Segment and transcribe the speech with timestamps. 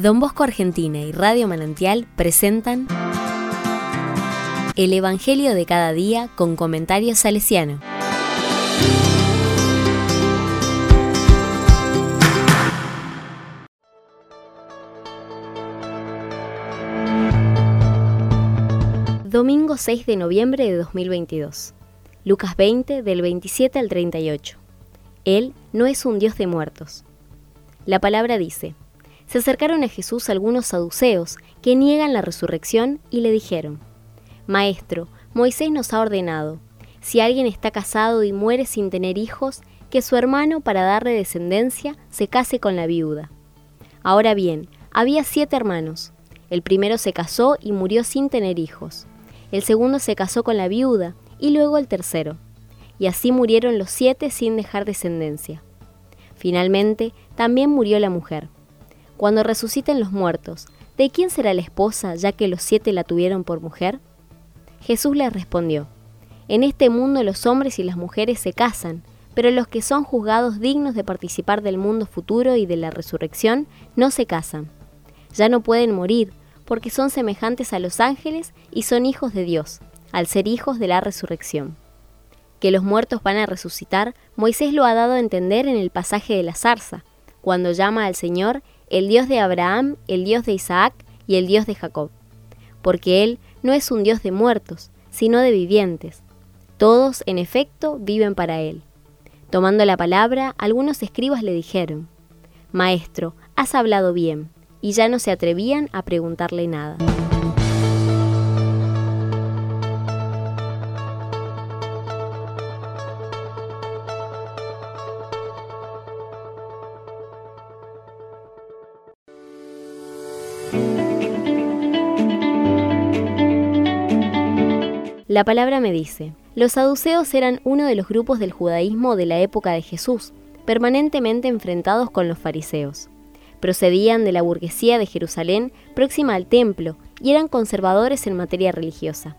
[0.00, 2.88] Don Bosco Argentina y Radio Manantial presentan
[4.74, 7.80] El Evangelio de cada día con comentarios salesiano.
[19.26, 21.74] Domingo 6 de noviembre de 2022.
[22.24, 24.56] Lucas 20 del 27 al 38.
[25.26, 27.04] Él no es un Dios de muertos.
[27.84, 28.74] La palabra dice,
[29.30, 33.78] se acercaron a Jesús algunos saduceos que niegan la resurrección y le dijeron,
[34.48, 36.58] Maestro, Moisés nos ha ordenado,
[37.00, 41.96] si alguien está casado y muere sin tener hijos, que su hermano, para darle descendencia,
[42.10, 43.30] se case con la viuda.
[44.02, 46.12] Ahora bien, había siete hermanos.
[46.50, 49.06] El primero se casó y murió sin tener hijos.
[49.52, 52.36] El segundo se casó con la viuda y luego el tercero.
[52.98, 55.62] Y así murieron los siete sin dejar descendencia.
[56.34, 58.48] Finalmente, también murió la mujer
[59.20, 60.66] cuando resuciten los muertos,
[60.96, 64.00] ¿de quién será la esposa ya que los siete la tuvieron por mujer?
[64.80, 65.88] Jesús les respondió,
[66.48, 69.02] En este mundo los hombres y las mujeres se casan,
[69.34, 73.66] pero los que son juzgados dignos de participar del mundo futuro y de la resurrección
[73.94, 74.70] no se casan.
[75.34, 76.32] Ya no pueden morir,
[76.64, 79.80] porque son semejantes a los ángeles y son hijos de Dios,
[80.12, 81.76] al ser hijos de la resurrección.
[82.58, 86.34] Que los muertos van a resucitar, Moisés lo ha dado a entender en el pasaje
[86.36, 87.04] de la zarza,
[87.42, 90.92] cuando llama al Señor el Dios de Abraham, el Dios de Isaac
[91.26, 92.10] y el Dios de Jacob,
[92.82, 96.22] porque Él no es un Dios de muertos, sino de vivientes.
[96.76, 98.82] Todos, en efecto, viven para Él.
[99.50, 102.08] Tomando la palabra, algunos escribas le dijeron,
[102.72, 106.96] Maestro, has hablado bien, y ya no se atrevían a preguntarle nada.
[125.30, 129.38] La palabra me dice, los saduceos eran uno de los grupos del judaísmo de la
[129.38, 130.32] época de Jesús,
[130.64, 133.10] permanentemente enfrentados con los fariseos.
[133.60, 139.36] Procedían de la burguesía de Jerusalén próxima al templo y eran conservadores en materia religiosa.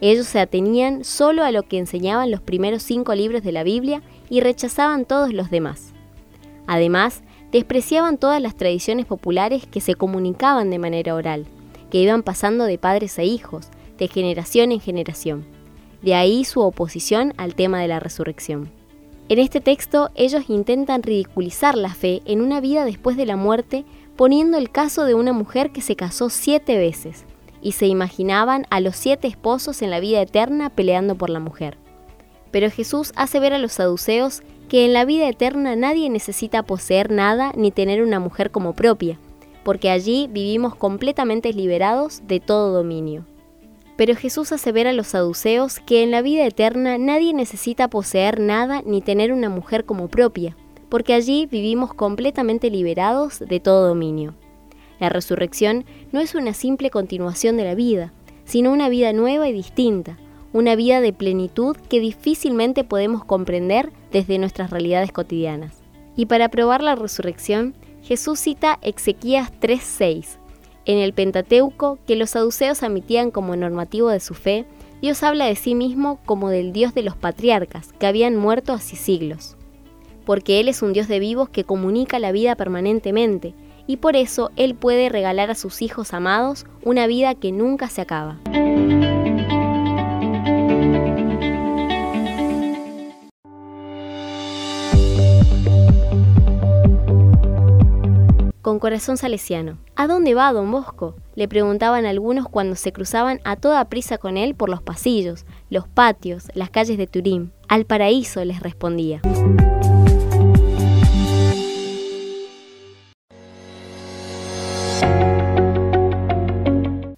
[0.00, 4.02] Ellos se atenían solo a lo que enseñaban los primeros cinco libros de la Biblia
[4.30, 5.92] y rechazaban todos los demás.
[6.66, 11.46] Además, despreciaban todas las tradiciones populares que se comunicaban de manera oral,
[11.88, 13.68] que iban pasando de padres a hijos,
[14.00, 15.44] de generación en generación.
[16.02, 18.68] De ahí su oposición al tema de la resurrección.
[19.28, 23.84] En este texto ellos intentan ridiculizar la fe en una vida después de la muerte
[24.16, 27.24] poniendo el caso de una mujer que se casó siete veces
[27.62, 31.78] y se imaginaban a los siete esposos en la vida eterna peleando por la mujer.
[32.50, 37.10] Pero Jesús hace ver a los saduceos que en la vida eterna nadie necesita poseer
[37.10, 39.18] nada ni tener una mujer como propia,
[39.62, 43.24] porque allí vivimos completamente liberados de todo dominio.
[44.00, 48.80] Pero Jesús asevera a los saduceos que en la vida eterna nadie necesita poseer nada
[48.86, 50.56] ni tener una mujer como propia,
[50.88, 54.34] porque allí vivimos completamente liberados de todo dominio.
[55.00, 58.14] La resurrección no es una simple continuación de la vida,
[58.46, 60.16] sino una vida nueva y distinta,
[60.54, 65.76] una vida de plenitud que difícilmente podemos comprender desde nuestras realidades cotidianas.
[66.16, 70.39] Y para probar la resurrección, Jesús cita Ezequías 3:6,
[70.92, 74.66] en el Pentateuco, que los saduceos admitían como normativo de su fe,
[75.00, 78.96] Dios habla de sí mismo como del Dios de los patriarcas, que habían muerto hace
[78.96, 79.56] siglos.
[80.26, 83.54] Porque Él es un Dios de vivos que comunica la vida permanentemente,
[83.86, 88.02] y por eso Él puede regalar a sus hijos amados una vida que nunca se
[88.02, 88.38] acaba.
[98.62, 99.78] Con corazón salesiano.
[99.96, 101.14] ¿A dónde va don Bosco?
[101.34, 105.88] le preguntaban algunos cuando se cruzaban a toda prisa con él por los pasillos, los
[105.88, 107.52] patios, las calles de Turín.
[107.68, 109.22] Al paraíso les respondía.